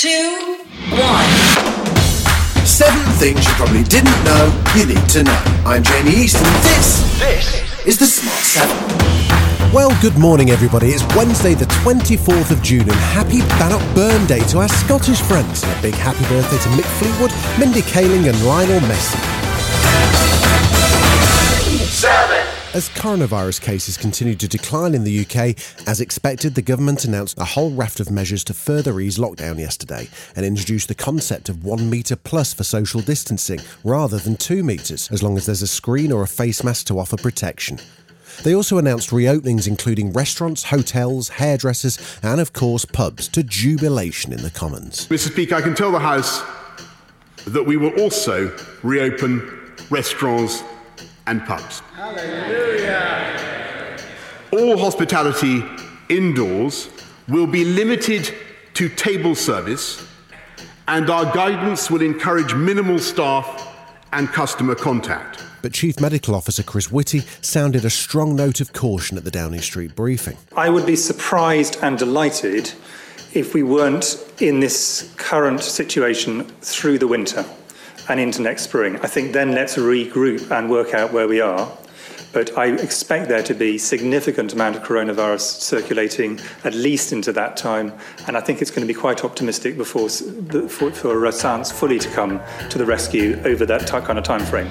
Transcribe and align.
two, 0.00 0.56
one. 0.96 1.28
Seven 2.64 3.04
things 3.20 3.44
you 3.44 3.52
probably 3.52 3.82
didn't 3.82 4.16
know 4.24 4.48
you 4.74 4.86
need 4.86 5.06
to 5.10 5.22
know. 5.22 5.42
I'm 5.66 5.82
Jamie 5.82 6.12
East, 6.12 6.36
and 6.36 6.46
this, 6.64 7.18
this 7.18 7.86
is 7.86 7.98
the 7.98 8.06
Smart 8.06 8.38
Seven. 8.38 9.74
Well, 9.74 9.94
good 10.00 10.16
morning, 10.16 10.48
everybody. 10.48 10.88
It's 10.88 11.04
Wednesday, 11.14 11.52
the 11.52 11.66
24th 11.84 12.50
of 12.50 12.62
June, 12.62 12.80
and 12.80 12.92
happy 13.12 13.40
Bannock 13.60 13.82
Burn 13.94 14.24
Day 14.26 14.40
to 14.48 14.60
our 14.60 14.68
Scottish 14.68 15.20
friends. 15.20 15.64
And 15.64 15.78
a 15.78 15.82
big 15.82 15.94
happy 15.94 16.24
birthday 16.34 16.56
to 16.56 16.68
Mick 16.70 16.88
Fleetwood, 16.98 17.32
Mindy 17.60 17.82
Kaling, 17.82 18.26
and 18.26 18.46
Lionel 18.46 18.80
Messi. 18.88 19.29
As 22.72 22.88
coronavirus 22.90 23.62
cases 23.62 23.96
continue 23.96 24.36
to 24.36 24.46
decline 24.46 24.94
in 24.94 25.02
the 25.02 25.26
UK, 25.26 25.56
as 25.88 26.00
expected, 26.00 26.54
the 26.54 26.62
government 26.62 27.04
announced 27.04 27.36
a 27.36 27.44
whole 27.44 27.72
raft 27.72 27.98
of 27.98 28.12
measures 28.12 28.44
to 28.44 28.54
further 28.54 29.00
ease 29.00 29.18
lockdown 29.18 29.58
yesterday 29.58 30.08
and 30.36 30.46
introduced 30.46 30.86
the 30.86 30.94
concept 30.94 31.48
of 31.48 31.64
one 31.64 31.90
metre 31.90 32.14
plus 32.14 32.54
for 32.54 32.62
social 32.62 33.00
distancing 33.00 33.58
rather 33.82 34.18
than 34.18 34.36
two 34.36 34.62
metres, 34.62 35.10
as 35.10 35.20
long 35.20 35.36
as 35.36 35.46
there's 35.46 35.62
a 35.62 35.66
screen 35.66 36.12
or 36.12 36.22
a 36.22 36.28
face 36.28 36.62
mask 36.62 36.86
to 36.86 37.00
offer 37.00 37.16
protection. 37.16 37.80
They 38.44 38.54
also 38.54 38.78
announced 38.78 39.10
reopenings 39.10 39.66
including 39.66 40.12
restaurants, 40.12 40.62
hotels, 40.62 41.28
hairdressers, 41.28 41.98
and 42.22 42.40
of 42.40 42.52
course 42.52 42.84
pubs 42.84 43.26
to 43.30 43.42
jubilation 43.42 44.32
in 44.32 44.42
the 44.42 44.50
Commons. 44.50 45.08
Mr. 45.08 45.32
Speaker, 45.32 45.56
I 45.56 45.60
can 45.60 45.74
tell 45.74 45.90
the 45.90 45.98
House 45.98 46.40
that 47.46 47.64
we 47.64 47.76
will 47.76 48.00
also 48.00 48.56
reopen 48.84 49.74
restaurants 49.90 50.62
and 51.30 51.46
pubs. 51.46 51.80
All 54.52 54.76
hospitality 54.76 55.62
indoors 56.08 56.90
will 57.28 57.46
be 57.46 57.64
limited 57.64 58.34
to 58.74 58.88
table 58.88 59.36
service, 59.36 60.04
and 60.88 61.08
our 61.08 61.32
guidance 61.32 61.88
will 61.88 62.02
encourage 62.02 62.52
minimal 62.52 62.98
staff 62.98 63.46
and 64.12 64.28
customer 64.28 64.74
contact. 64.74 65.44
But 65.62 65.72
Chief 65.72 66.00
Medical 66.00 66.34
Officer 66.34 66.64
Chris 66.64 66.90
Whitty 66.90 67.20
sounded 67.42 67.84
a 67.84 67.90
strong 67.90 68.34
note 68.34 68.60
of 68.60 68.72
caution 68.72 69.16
at 69.16 69.24
the 69.24 69.30
Downing 69.30 69.60
Street 69.60 69.94
briefing. 69.94 70.36
I 70.56 70.68
would 70.68 70.86
be 70.86 70.96
surprised 70.96 71.76
and 71.82 71.96
delighted 71.96 72.72
if 73.34 73.54
we 73.54 73.62
weren't 73.62 74.18
in 74.40 74.58
this 74.58 75.14
current 75.16 75.62
situation 75.62 76.44
through 76.60 76.98
the 76.98 77.06
winter 77.06 77.44
and 78.08 78.20
into 78.20 78.42
next 78.42 78.62
spring. 78.62 78.96
I 78.96 79.06
think 79.06 79.32
then 79.32 79.52
let's 79.52 79.76
regroup 79.76 80.50
and 80.50 80.70
work 80.70 80.94
out 80.94 81.12
where 81.12 81.28
we 81.28 81.40
are. 81.40 81.70
But 82.32 82.56
I 82.56 82.66
expect 82.66 83.28
there 83.28 83.42
to 83.42 83.54
be 83.54 83.76
significant 83.76 84.52
amount 84.52 84.76
of 84.76 84.84
coronavirus 84.84 85.40
circulating 85.40 86.38
at 86.62 86.74
least 86.74 87.12
into 87.12 87.32
that 87.32 87.56
time, 87.56 87.92
and 88.28 88.36
I 88.36 88.40
think 88.40 88.62
it's 88.62 88.70
going 88.70 88.86
to 88.86 88.92
be 88.92 88.98
quite 88.98 89.24
optimistic 89.24 89.76
before 89.76 90.08
for, 90.08 90.92
for 90.92 91.32
science 91.32 91.72
fully 91.72 91.98
to 91.98 92.08
come 92.10 92.40
to 92.68 92.78
the 92.78 92.86
rescue 92.86 93.40
over 93.44 93.66
that 93.66 93.88
kind 93.88 94.18
of 94.18 94.24
time 94.24 94.44
frame. 94.46 94.70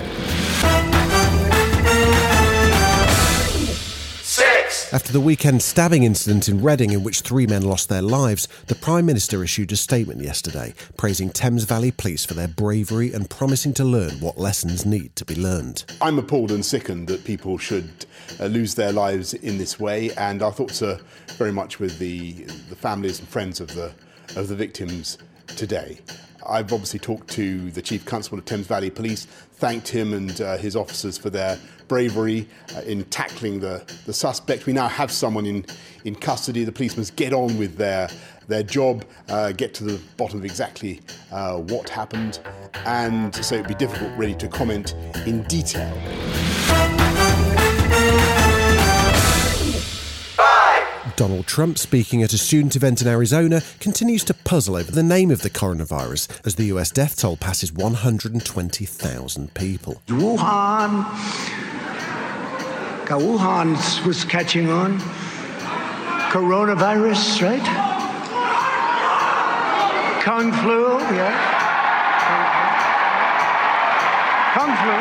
After 4.91 5.13
the 5.13 5.21
weekend 5.21 5.61
stabbing 5.61 6.01
incident 6.01 6.49
in 6.49 6.63
Reading, 6.63 6.89
in 6.89 7.03
which 7.03 7.21
three 7.21 7.45
men 7.45 7.61
lost 7.61 7.89
their 7.89 8.01
lives, 8.01 8.47
the 8.65 8.73
Prime 8.73 9.05
Minister 9.05 9.43
issued 9.43 9.71
a 9.71 9.75
statement 9.75 10.19
yesterday 10.19 10.73
praising 10.97 11.29
Thames 11.29 11.63
Valley 11.65 11.91
Police 11.91 12.25
for 12.25 12.33
their 12.33 12.47
bravery 12.47 13.13
and 13.13 13.29
promising 13.29 13.71
to 13.75 13.83
learn 13.83 14.19
what 14.19 14.39
lessons 14.39 14.87
need 14.87 15.15
to 15.17 15.25
be 15.25 15.35
learned. 15.35 15.85
I'm 16.01 16.17
appalled 16.17 16.51
and 16.51 16.65
sickened 16.65 17.07
that 17.09 17.23
people 17.23 17.59
should 17.59 18.07
uh, 18.39 18.45
lose 18.45 18.73
their 18.73 18.91
lives 18.91 19.35
in 19.35 19.59
this 19.59 19.79
way, 19.79 20.09
and 20.17 20.41
our 20.41 20.51
thoughts 20.51 20.81
are 20.81 20.99
very 21.37 21.51
much 21.51 21.79
with 21.79 21.99
the, 21.99 22.45
the 22.69 22.75
families 22.75 23.19
and 23.19 23.27
friends 23.29 23.59
of 23.59 23.75
the, 23.75 23.93
of 24.35 24.47
the 24.47 24.55
victims 24.55 25.19
today. 25.49 25.99
I've 26.47 26.71
obviously 26.73 26.99
talked 26.99 27.29
to 27.31 27.71
the 27.71 27.81
Chief 27.81 28.05
Constable 28.05 28.39
of 28.39 28.45
Thames 28.45 28.67
Valley 28.67 28.89
Police, 28.89 29.25
thanked 29.25 29.87
him 29.87 30.13
and 30.13 30.39
uh, 30.41 30.57
his 30.57 30.75
officers 30.75 31.17
for 31.17 31.29
their 31.29 31.57
bravery 31.87 32.47
uh, 32.75 32.81
in 32.81 33.03
tackling 33.05 33.59
the, 33.59 33.83
the 34.05 34.13
suspect. 34.13 34.65
We 34.65 34.73
now 34.73 34.87
have 34.87 35.11
someone 35.11 35.45
in, 35.45 35.65
in 36.05 36.15
custody. 36.15 36.63
The 36.63 36.71
police 36.71 36.95
must 36.97 37.15
get 37.15 37.33
on 37.33 37.57
with 37.57 37.75
their, 37.75 38.09
their 38.47 38.63
job, 38.63 39.05
uh, 39.27 39.51
get 39.51 39.73
to 39.75 39.83
the 39.83 39.99
bottom 40.17 40.39
of 40.39 40.45
exactly 40.45 41.01
uh, 41.31 41.57
what 41.57 41.89
happened, 41.89 42.39
and 42.85 43.35
so 43.35 43.55
it'd 43.55 43.67
be 43.67 43.75
difficult 43.75 44.11
really 44.17 44.35
to 44.35 44.47
comment 44.47 44.95
in 45.25 45.43
detail. 45.43 46.88
Donald 51.19 51.47
Trump, 51.47 51.77
speaking 51.77 52.23
at 52.23 52.31
a 52.31 52.37
student 52.37 52.77
event 52.77 53.01
in 53.01 53.07
Arizona, 53.09 53.61
continues 53.81 54.23
to 54.23 54.33
puzzle 54.33 54.77
over 54.77 54.89
the 54.89 55.03
name 55.03 55.31
of 55.31 55.41
the 55.41 55.49
coronavirus 55.49 56.29
as 56.45 56.55
the 56.55 56.63
US 56.67 56.91
death 56.91 57.17
toll 57.17 57.35
passes 57.35 57.73
120,000 57.73 59.53
people. 59.53 60.01
Wuhan, 60.07 61.03
Wuhan 63.05 64.05
was 64.05 64.23
catching 64.23 64.69
on. 64.69 64.97
Coronavirus, 66.31 67.41
right? 67.41 67.67
Kung 70.23 70.53
flu, 70.53 70.99
yeah. 71.17 71.35
Kung 74.53 74.71
flu. 74.77 74.95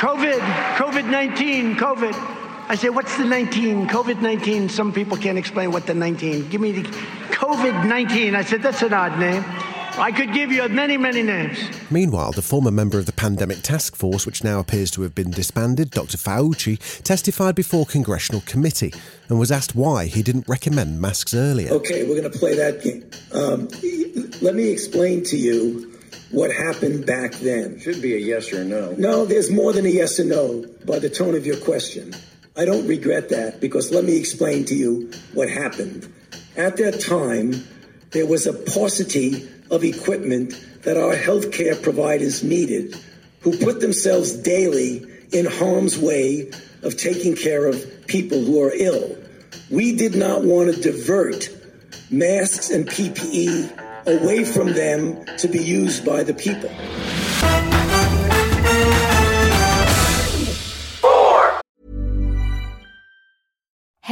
COVID, 0.00 0.40
COVID 0.78 1.10
19, 1.10 1.76
COVID. 1.76 2.41
I 2.72 2.74
said, 2.74 2.94
what's 2.94 3.18
the 3.18 3.26
19? 3.26 3.86
COVID 3.88 4.22
19. 4.22 4.70
Some 4.70 4.94
people 4.94 5.18
can't 5.18 5.36
explain 5.36 5.72
what 5.72 5.86
the 5.86 5.92
19. 5.92 6.48
Give 6.48 6.58
me 6.58 6.72
the 6.72 6.84
COVID 7.28 7.86
19. 7.86 8.34
I 8.34 8.42
said, 8.42 8.62
that's 8.62 8.80
an 8.80 8.94
odd 8.94 9.18
name. 9.18 9.44
I 9.98 10.10
could 10.10 10.32
give 10.32 10.50
you 10.50 10.66
many, 10.70 10.96
many 10.96 11.22
names. 11.22 11.58
Meanwhile, 11.90 12.32
the 12.32 12.40
former 12.40 12.70
member 12.70 12.98
of 12.98 13.04
the 13.04 13.12
Pandemic 13.12 13.60
Task 13.60 13.94
Force, 13.94 14.24
which 14.24 14.42
now 14.42 14.58
appears 14.58 14.90
to 14.92 15.02
have 15.02 15.14
been 15.14 15.30
disbanded, 15.30 15.90
Dr. 15.90 16.16
Fauci, 16.16 16.78
testified 17.02 17.54
before 17.54 17.84
Congressional 17.84 18.40
Committee 18.46 18.94
and 19.28 19.38
was 19.38 19.52
asked 19.52 19.74
why 19.74 20.06
he 20.06 20.22
didn't 20.22 20.48
recommend 20.48 20.98
masks 20.98 21.34
earlier. 21.34 21.70
Okay, 21.72 22.08
we're 22.08 22.18
going 22.18 22.32
to 22.32 22.38
play 22.38 22.54
that 22.54 22.82
game. 22.82 23.04
Um, 23.34 23.68
let 24.40 24.54
me 24.54 24.70
explain 24.70 25.24
to 25.24 25.36
you 25.36 25.92
what 26.30 26.50
happened 26.50 27.04
back 27.04 27.32
then. 27.32 27.78
Should 27.80 28.00
be 28.00 28.14
a 28.14 28.18
yes 28.18 28.50
or 28.50 28.64
no. 28.64 28.92
No, 28.96 29.26
there's 29.26 29.50
more 29.50 29.74
than 29.74 29.84
a 29.84 29.90
yes 29.90 30.18
or 30.18 30.24
no 30.24 30.64
by 30.86 30.98
the 30.98 31.10
tone 31.10 31.34
of 31.34 31.44
your 31.44 31.58
question. 31.58 32.14
I 32.54 32.66
don't 32.66 32.86
regret 32.86 33.30
that 33.30 33.60
because 33.60 33.90
let 33.90 34.04
me 34.04 34.18
explain 34.18 34.66
to 34.66 34.74
you 34.74 35.10
what 35.32 35.48
happened. 35.48 36.12
At 36.54 36.76
that 36.76 37.00
time, 37.00 37.54
there 38.10 38.26
was 38.26 38.46
a 38.46 38.52
paucity 38.52 39.48
of 39.70 39.84
equipment 39.84 40.52
that 40.82 40.98
our 40.98 41.14
healthcare 41.14 41.80
providers 41.82 42.42
needed, 42.42 42.94
who 43.40 43.56
put 43.56 43.80
themselves 43.80 44.32
daily 44.32 45.06
in 45.32 45.46
harm's 45.46 45.98
way 45.98 46.50
of 46.82 46.98
taking 46.98 47.34
care 47.34 47.66
of 47.66 48.06
people 48.06 48.44
who 48.44 48.62
are 48.62 48.72
ill. 48.74 49.16
We 49.70 49.96
did 49.96 50.14
not 50.14 50.44
want 50.44 50.74
to 50.74 50.80
divert 50.80 51.48
masks 52.10 52.68
and 52.68 52.86
PPE 52.86 54.06
away 54.06 54.44
from 54.44 54.74
them 54.74 55.24
to 55.38 55.48
be 55.48 55.62
used 55.62 56.04
by 56.04 56.22
the 56.22 56.34
people. 56.34 56.70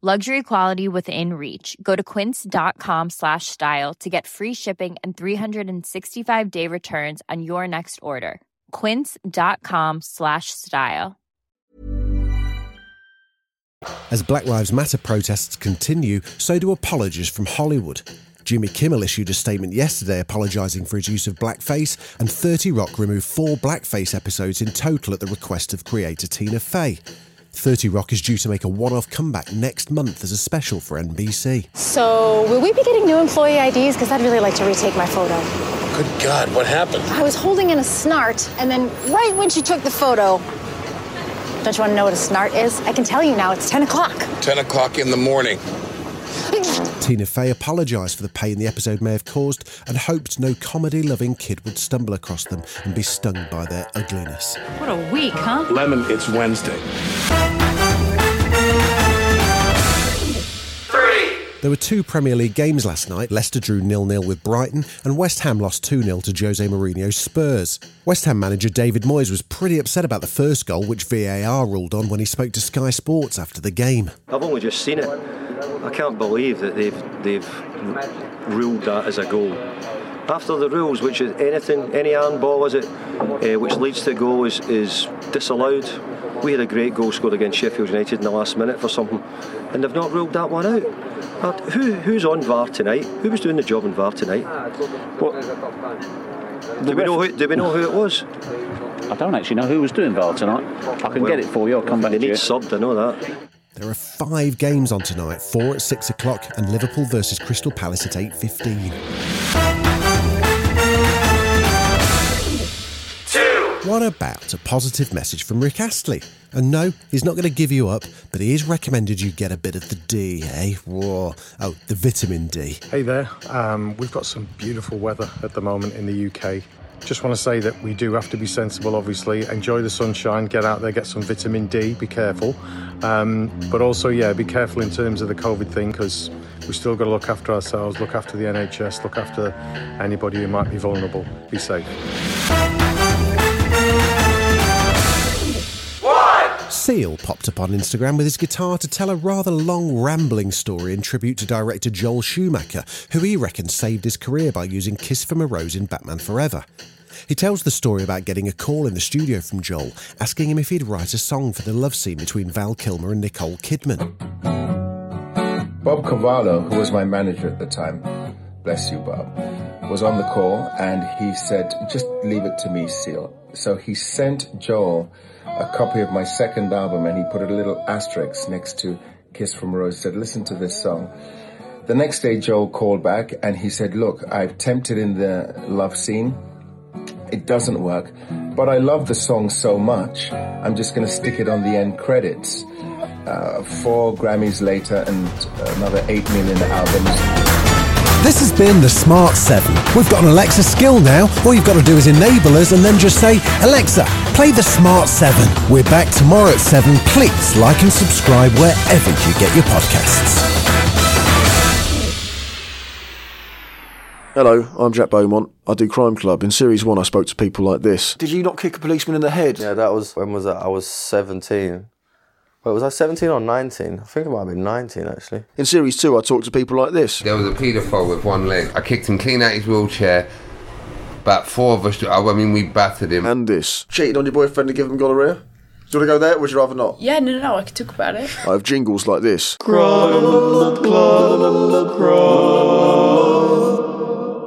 Luxury 0.00 0.44
quality 0.44 0.86
within 0.86 1.34
reach. 1.34 1.76
Go 1.82 1.96
to 1.96 2.04
quince.com 2.04 3.10
slash 3.10 3.46
style 3.46 3.94
to 3.94 4.08
get 4.08 4.28
free 4.28 4.54
shipping 4.54 4.94
and 5.02 5.16
365 5.16 6.50
day 6.52 6.68
returns 6.68 7.20
on 7.28 7.42
your 7.42 7.66
next 7.66 7.98
order. 8.00 8.40
Quince.com 8.70 10.00
slash 10.00 10.50
style. 10.50 11.16
As 14.12 14.22
Black 14.22 14.46
Lives 14.46 14.72
Matter 14.72 14.98
protests 14.98 15.56
continue, 15.56 16.20
so 16.38 16.60
do 16.60 16.70
apologies 16.70 17.28
from 17.28 17.46
Hollywood. 17.46 18.02
Jimmy 18.44 18.68
Kimmel 18.68 19.02
issued 19.02 19.30
a 19.30 19.34
statement 19.34 19.74
yesterday 19.74 20.20
apologising 20.20 20.84
for 20.84 20.96
his 20.96 21.08
use 21.08 21.26
of 21.26 21.34
blackface, 21.34 21.96
and 22.20 22.30
30 22.30 22.70
Rock 22.70 23.00
removed 23.00 23.24
four 23.24 23.56
blackface 23.56 24.14
episodes 24.14 24.62
in 24.62 24.68
total 24.68 25.12
at 25.12 25.18
the 25.18 25.26
request 25.26 25.74
of 25.74 25.82
creator 25.82 26.28
Tina 26.28 26.60
Fey. 26.60 26.98
30 27.58 27.88
Rock 27.88 28.12
is 28.12 28.22
due 28.22 28.38
to 28.38 28.48
make 28.48 28.62
a 28.62 28.68
one 28.68 28.92
off 28.92 29.10
comeback 29.10 29.52
next 29.52 29.90
month 29.90 30.22
as 30.22 30.30
a 30.30 30.36
special 30.36 30.78
for 30.78 30.96
NBC. 31.02 31.66
So, 31.76 32.48
will 32.48 32.60
we 32.60 32.72
be 32.72 32.84
getting 32.84 33.04
new 33.04 33.18
employee 33.18 33.58
IDs? 33.58 33.96
Because 33.96 34.12
I'd 34.12 34.20
really 34.20 34.38
like 34.38 34.54
to 34.56 34.64
retake 34.64 34.96
my 34.96 35.06
photo. 35.06 35.36
Good 35.96 36.22
God, 36.22 36.54
what 36.54 36.66
happened? 36.66 37.02
I 37.04 37.22
was 37.22 37.34
holding 37.34 37.70
in 37.70 37.78
a 37.78 37.82
snart, 37.82 38.48
and 38.60 38.70
then 38.70 38.88
right 39.12 39.34
when 39.34 39.50
she 39.50 39.60
took 39.60 39.82
the 39.82 39.90
photo, 39.90 40.38
don't 41.64 41.76
you 41.76 41.82
want 41.82 41.90
to 41.90 41.96
know 41.96 42.04
what 42.04 42.12
a 42.12 42.16
snart 42.16 42.54
is? 42.54 42.80
I 42.82 42.92
can 42.92 43.02
tell 43.02 43.24
you 43.24 43.34
now, 43.34 43.50
it's 43.50 43.68
10 43.68 43.82
o'clock. 43.82 44.16
10 44.40 44.58
o'clock 44.58 44.98
in 44.98 45.10
the 45.10 45.16
morning. 45.16 45.58
Tina 47.00 47.24
Fey 47.24 47.48
apologised 47.48 48.16
for 48.16 48.22
the 48.22 48.28
pain 48.28 48.58
the 48.58 48.66
episode 48.66 49.00
may 49.00 49.12
have 49.12 49.24
caused 49.24 49.66
and 49.86 49.96
hoped 49.96 50.38
no 50.38 50.54
comedy 50.54 51.02
loving 51.02 51.34
kid 51.34 51.64
would 51.64 51.78
stumble 51.78 52.12
across 52.12 52.44
them 52.44 52.62
and 52.84 52.94
be 52.94 53.02
stung 53.02 53.46
by 53.50 53.64
their 53.64 53.86
ugliness. 53.94 54.56
What 54.76 54.90
a 54.90 55.10
week, 55.10 55.32
huh? 55.32 55.66
Lemon, 55.70 56.04
it's 56.10 56.28
Wednesday. 56.28 56.78
There 61.60 61.70
were 61.70 61.76
two 61.76 62.04
Premier 62.04 62.36
League 62.36 62.54
games 62.54 62.86
last 62.86 63.10
night. 63.10 63.32
Leicester 63.32 63.58
drew 63.58 63.80
0 63.80 64.06
0 64.06 64.20
with 64.22 64.44
Brighton, 64.44 64.84
and 65.02 65.16
West 65.16 65.40
Ham 65.40 65.58
lost 65.58 65.82
2 65.82 66.04
0 66.04 66.20
to 66.20 66.46
Jose 66.46 66.64
Mourinho's 66.64 67.16
Spurs. 67.16 67.80
West 68.04 68.26
Ham 68.26 68.38
manager 68.38 68.68
David 68.68 69.02
Moyes 69.02 69.28
was 69.28 69.42
pretty 69.42 69.80
upset 69.80 70.04
about 70.04 70.20
the 70.20 70.28
first 70.28 70.66
goal, 70.66 70.84
which 70.84 71.02
VAR 71.02 71.66
ruled 71.66 71.94
on 71.94 72.08
when 72.08 72.20
he 72.20 72.26
spoke 72.26 72.52
to 72.52 72.60
Sky 72.60 72.90
Sports 72.90 73.40
after 73.40 73.60
the 73.60 73.72
game. 73.72 74.12
I've 74.28 74.44
only 74.44 74.60
just 74.60 74.82
seen 74.82 75.00
it. 75.00 75.08
I 75.82 75.90
can't 75.90 76.16
believe 76.16 76.60
that 76.60 76.76
they've 76.76 77.24
they've 77.24 77.48
ruled 78.46 78.82
that 78.82 79.06
as 79.06 79.18
a 79.18 79.26
goal. 79.26 79.52
After 80.28 80.56
the 80.56 80.70
rules, 80.70 81.02
which 81.02 81.20
is 81.20 81.32
anything, 81.40 81.92
any 81.92 82.12
handball 82.12 82.66
is 82.66 82.74
it, 82.74 82.84
uh, 82.84 83.58
which 83.58 83.74
leads 83.74 84.04
to 84.04 84.14
goal 84.14 84.44
is, 84.44 84.60
is 84.68 85.08
disallowed. 85.32 85.86
We 86.42 86.52
had 86.52 86.60
a 86.60 86.66
great 86.66 86.94
goal 86.94 87.12
scored 87.12 87.34
against 87.34 87.58
Sheffield 87.58 87.88
United 87.88 88.20
in 88.20 88.24
the 88.24 88.30
last 88.30 88.56
minute 88.56 88.80
for 88.80 88.88
something, 88.88 89.22
and 89.72 89.82
they've 89.82 89.94
not 89.94 90.12
ruled 90.12 90.32
that 90.34 90.50
one 90.50 90.66
out. 90.66 90.82
But 91.40 91.60
who, 91.70 91.92
who's 91.92 92.24
on 92.24 92.42
VAR 92.42 92.68
tonight? 92.68 93.04
Who 93.04 93.30
was 93.30 93.40
doing 93.40 93.56
the 93.56 93.62
job 93.62 93.84
on 93.84 93.94
VAR 93.94 94.12
tonight? 94.12 94.42
What? 95.20 95.40
Do 96.84 96.96
we, 96.96 97.04
know 97.04 97.20
who, 97.20 97.36
do 97.36 97.48
we 97.48 97.56
know 97.56 97.72
who 97.72 97.82
it 97.82 97.92
was? 97.92 98.22
I 99.10 99.16
don't 99.16 99.34
actually 99.34 99.56
know 99.56 99.66
who 99.66 99.80
was 99.80 99.92
doing 99.92 100.14
VAR 100.14 100.34
tonight. 100.34 100.64
I 101.04 101.08
can 101.08 101.22
well, 101.22 101.30
get 101.30 101.40
it 101.40 101.46
for 101.46 101.68
you. 101.68 101.76
I'll 101.76 101.82
come 101.82 102.00
back 102.00 102.12
they 102.12 102.18
to 102.18 102.22
need 102.22 102.30
you. 102.30 102.34
subbed, 102.34 102.72
I 102.72 102.78
know 102.78 102.94
that. 102.94 103.48
There 103.74 103.88
are 103.88 103.94
five 103.94 104.58
games 104.58 104.90
on 104.90 105.00
tonight, 105.00 105.40
four 105.40 105.74
at 105.74 105.82
six 105.82 106.10
o'clock, 106.10 106.44
and 106.56 106.70
Liverpool 106.70 107.04
versus 107.04 107.38
Crystal 107.38 107.70
Palace 107.70 108.04
at 108.06 108.12
8.15. 108.14 109.77
What 113.88 114.02
about 114.02 114.52
a 114.52 114.58
positive 114.58 115.14
message 115.14 115.44
from 115.44 115.62
Rick 115.62 115.80
Astley? 115.80 116.20
And 116.52 116.70
no, 116.70 116.92
he's 117.10 117.24
not 117.24 117.36
going 117.36 117.44
to 117.44 117.50
give 117.50 117.72
you 117.72 117.88
up, 117.88 118.02
but 118.30 118.42
he 118.42 118.52
has 118.52 118.64
recommended 118.64 119.18
you 119.18 119.30
get 119.30 119.50
a 119.50 119.56
bit 119.56 119.74
of 119.76 119.88
the 119.88 119.94
D, 119.94 120.42
eh? 120.44 120.74
Whoa. 120.84 121.34
Oh, 121.58 121.74
the 121.86 121.94
vitamin 121.94 122.48
D. 122.48 122.76
Hey 122.90 123.00
there. 123.00 123.30
Um, 123.48 123.96
we've 123.96 124.12
got 124.12 124.26
some 124.26 124.46
beautiful 124.58 124.98
weather 124.98 125.30
at 125.42 125.54
the 125.54 125.62
moment 125.62 125.94
in 125.94 126.04
the 126.04 126.26
UK. 126.26 126.62
Just 127.00 127.24
want 127.24 127.34
to 127.34 127.40
say 127.40 127.60
that 127.60 127.82
we 127.82 127.94
do 127.94 128.12
have 128.12 128.28
to 128.28 128.36
be 128.36 128.44
sensible, 128.44 128.94
obviously. 128.94 129.46
Enjoy 129.46 129.80
the 129.80 129.88
sunshine, 129.88 130.44
get 130.44 130.66
out 130.66 130.82
there, 130.82 130.92
get 130.92 131.06
some 131.06 131.22
vitamin 131.22 131.66
D, 131.66 131.94
be 131.94 132.06
careful. 132.06 132.54
Um, 133.02 133.50
but 133.70 133.80
also, 133.80 134.10
yeah, 134.10 134.34
be 134.34 134.44
careful 134.44 134.82
in 134.82 134.90
terms 134.90 135.22
of 135.22 135.28
the 135.28 135.34
COVID 135.34 135.72
thing 135.72 135.92
because 135.92 136.28
we've 136.60 136.76
still 136.76 136.94
got 136.94 137.04
to 137.04 137.10
look 137.10 137.30
after 137.30 137.54
ourselves, 137.54 137.98
look 138.00 138.14
after 138.14 138.36
the 138.36 138.44
NHS, 138.44 139.02
look 139.02 139.16
after 139.16 139.52
anybody 139.98 140.36
who 140.42 140.48
might 140.48 140.70
be 140.70 140.76
vulnerable. 140.76 141.24
Be 141.50 141.56
safe. 141.56 141.86
Seal 146.88 147.18
popped 147.18 147.50
up 147.50 147.60
on 147.60 147.72
Instagram 147.72 148.16
with 148.16 148.24
his 148.24 148.38
guitar 148.38 148.78
to 148.78 148.88
tell 148.88 149.10
a 149.10 149.14
rather 149.14 149.50
long, 149.50 149.98
rambling 149.98 150.50
story 150.50 150.94
in 150.94 151.02
tribute 151.02 151.36
to 151.36 151.44
director 151.44 151.90
Joel 151.90 152.22
Schumacher, 152.22 152.82
who 153.12 153.18
he 153.18 153.36
reckons 153.36 153.74
saved 153.74 154.04
his 154.04 154.16
career 154.16 154.52
by 154.52 154.64
using 154.64 154.96
Kiss 154.96 155.22
from 155.22 155.42
a 155.42 155.46
Rose 155.46 155.76
in 155.76 155.84
Batman 155.84 156.18
Forever. 156.18 156.64
He 157.28 157.34
tells 157.34 157.62
the 157.62 157.70
story 157.70 158.02
about 158.02 158.24
getting 158.24 158.48
a 158.48 158.52
call 158.52 158.86
in 158.86 158.94
the 158.94 159.02
studio 159.02 159.42
from 159.42 159.60
Joel, 159.60 159.92
asking 160.18 160.48
him 160.48 160.58
if 160.58 160.70
he'd 160.70 160.84
write 160.84 161.12
a 161.12 161.18
song 161.18 161.52
for 161.52 161.60
the 161.60 161.74
love 161.74 161.94
scene 161.94 162.16
between 162.16 162.50
Val 162.50 162.74
Kilmer 162.74 163.12
and 163.12 163.20
Nicole 163.20 163.58
Kidman. 163.58 164.16
Bob 165.84 166.06
Cavallo, 166.06 166.70
who 166.70 166.78
was 166.78 166.90
my 166.90 167.04
manager 167.04 167.48
at 167.48 167.58
the 167.58 167.66
time, 167.66 168.02
bless 168.64 168.90
you, 168.90 168.96
Bob, 169.00 169.30
was 169.90 170.02
on 170.02 170.16
the 170.16 170.24
call 170.32 170.56
and 170.78 171.02
he 171.22 171.36
said, 171.36 171.70
just 171.92 172.06
leave 172.24 172.44
it 172.44 172.56
to 172.56 172.70
me, 172.70 172.88
Seal. 172.88 173.37
So 173.54 173.76
he 173.76 173.94
sent 173.94 174.58
Joel 174.58 175.12
a 175.46 175.70
copy 175.74 176.00
of 176.00 176.12
my 176.12 176.24
second 176.24 176.72
album 176.72 177.06
and 177.06 177.18
he 177.18 177.24
put 177.32 177.42
a 177.42 177.52
little 177.52 177.82
asterisk 177.88 178.48
next 178.48 178.78
to 178.80 178.98
Kiss 179.34 179.54
from 179.54 179.74
Rose, 179.74 179.98
said, 179.98 180.16
listen 180.16 180.44
to 180.44 180.54
this 180.54 180.80
song. 180.80 181.10
The 181.86 181.94
next 181.94 182.20
day, 182.20 182.38
Joel 182.38 182.68
called 182.68 183.02
back 183.02 183.32
and 183.42 183.56
he 183.56 183.70
said, 183.70 183.94
look, 183.94 184.22
I've 184.30 184.58
tempted 184.58 184.98
in 184.98 185.14
the 185.14 185.54
love 185.66 185.96
scene. 185.96 186.36
It 187.32 187.46
doesn't 187.46 187.80
work, 187.80 188.12
but 188.54 188.68
I 188.68 188.78
love 188.78 189.06
the 189.06 189.14
song 189.14 189.50
so 189.50 189.78
much, 189.78 190.32
I'm 190.32 190.76
just 190.76 190.94
going 190.94 191.06
to 191.06 191.12
stick 191.12 191.40
it 191.40 191.48
on 191.48 191.62
the 191.62 191.76
end 191.76 191.98
credits. 191.98 192.64
Uh, 193.26 193.62
four 193.82 194.14
Grammys 194.14 194.62
later 194.62 195.04
and 195.06 195.28
another 195.76 196.04
eight 196.08 196.28
million 196.30 196.56
albums. 196.62 197.37
This 198.28 198.40
has 198.40 198.52
been 198.52 198.82
the 198.82 198.90
Smart 198.90 199.38
7. 199.38 199.74
We've 199.96 200.10
got 200.10 200.22
an 200.22 200.28
Alexa 200.28 200.62
skill 200.62 201.00
now. 201.00 201.34
All 201.46 201.54
you've 201.54 201.64
got 201.64 201.78
to 201.78 201.82
do 201.82 201.96
is 201.96 202.08
enable 202.08 202.58
us 202.58 202.72
and 202.72 202.84
then 202.84 202.98
just 202.98 203.18
say, 203.18 203.40
Alexa, 203.62 204.04
play 204.34 204.50
the 204.50 204.62
Smart 204.62 205.08
7. 205.08 205.72
We're 205.72 205.82
back 205.84 206.12
tomorrow 206.14 206.50
at 206.50 206.60
7. 206.60 206.94
Please 207.06 207.56
like 207.56 207.82
and 207.82 207.90
subscribe 207.90 208.52
wherever 208.52 209.10
you 209.26 209.32
get 209.40 209.54
your 209.54 209.64
podcasts. 209.64 210.44
Hello, 214.34 214.68
I'm 214.78 214.92
Jack 214.92 215.08
Beaumont. 215.08 215.50
I 215.66 215.72
do 215.72 215.88
Crime 215.88 216.14
Club. 216.14 216.42
In 216.42 216.50
Series 216.50 216.84
1, 216.84 216.98
I 216.98 217.04
spoke 217.04 217.28
to 217.28 217.34
people 217.34 217.64
like 217.64 217.80
this. 217.80 218.14
Did 218.16 218.30
you 218.30 218.42
not 218.42 218.58
kick 218.58 218.76
a 218.76 218.78
policeman 218.78 219.14
in 219.14 219.22
the 219.22 219.30
head? 219.30 219.58
Yeah, 219.58 219.72
that 219.72 219.94
was 219.94 220.14
when 220.14 220.34
was 220.34 220.44
that? 220.44 220.58
I 220.58 220.68
was 220.68 220.86
seventeen. 220.86 221.86
Wait, 222.64 222.72
was 222.72 222.82
I 222.82 222.88
seventeen 222.88 223.28
or 223.28 223.38
nineteen? 223.38 224.00
I 224.00 224.02
think 224.02 224.26
it 224.26 224.30
might 224.30 224.40
have 224.40 224.48
been 224.48 224.64
nineteen 224.64 225.06
actually. 225.06 225.44
In 225.56 225.64
Series 225.64 225.96
2, 225.96 226.18
I 226.18 226.22
talk 226.22 226.42
to 226.42 226.50
people 226.50 226.76
like 226.76 226.92
this. 226.92 227.20
There 227.20 227.36
was 227.36 227.46
a 227.46 227.52
paedophile 227.52 228.08
with 228.08 228.24
one 228.24 228.48
leg. 228.48 228.72
I 228.74 228.80
kicked 228.80 229.08
him 229.08 229.16
clean 229.16 229.42
out 229.42 229.52
his 229.52 229.64
wheelchair. 229.66 230.28
About 231.22 231.46
four 231.46 231.74
of 231.74 231.86
us, 231.86 232.02
I 232.02 232.20
mean, 232.32 232.52
we 232.52 232.64
battered 232.64 233.12
him. 233.12 233.26
And 233.26 233.46
this. 233.46 233.84
Cheated 233.84 234.16
on 234.16 234.24
your 234.24 234.32
boyfriend 234.32 234.66
to 234.68 234.74
give 234.74 234.90
him 234.90 234.96
gonorrhea? 234.96 235.34
Do 235.34 235.40
you 235.92 235.98
want 236.00 236.08
to 236.08 236.14
go 236.14 236.18
there 236.18 236.34
or 236.36 236.40
would 236.40 236.50
you 236.50 236.56
rather 236.58 236.74
not? 236.74 237.00
Yeah, 237.00 237.20
no, 237.20 237.32
no, 237.32 237.38
no, 237.38 237.56
I 237.56 237.62
could 237.62 237.76
talk 237.76 237.94
about 237.94 238.16
it. 238.16 238.30
I 238.46 238.52
have 238.52 238.62
jingles 238.64 239.06
like 239.06 239.22
this. 239.22 239.56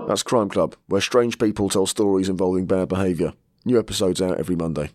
That's 0.07 0.23
Crime 0.23 0.49
Club, 0.49 0.75
where 0.87 1.01
strange 1.01 1.39
people 1.39 1.69
tell 1.69 1.85
stories 1.85 2.27
involving 2.27 2.65
bad 2.65 2.89
behaviour. 2.89 3.33
New 3.63 3.79
episodes 3.79 4.21
out 4.21 4.37
every 4.37 4.55
Monday. 4.55 4.89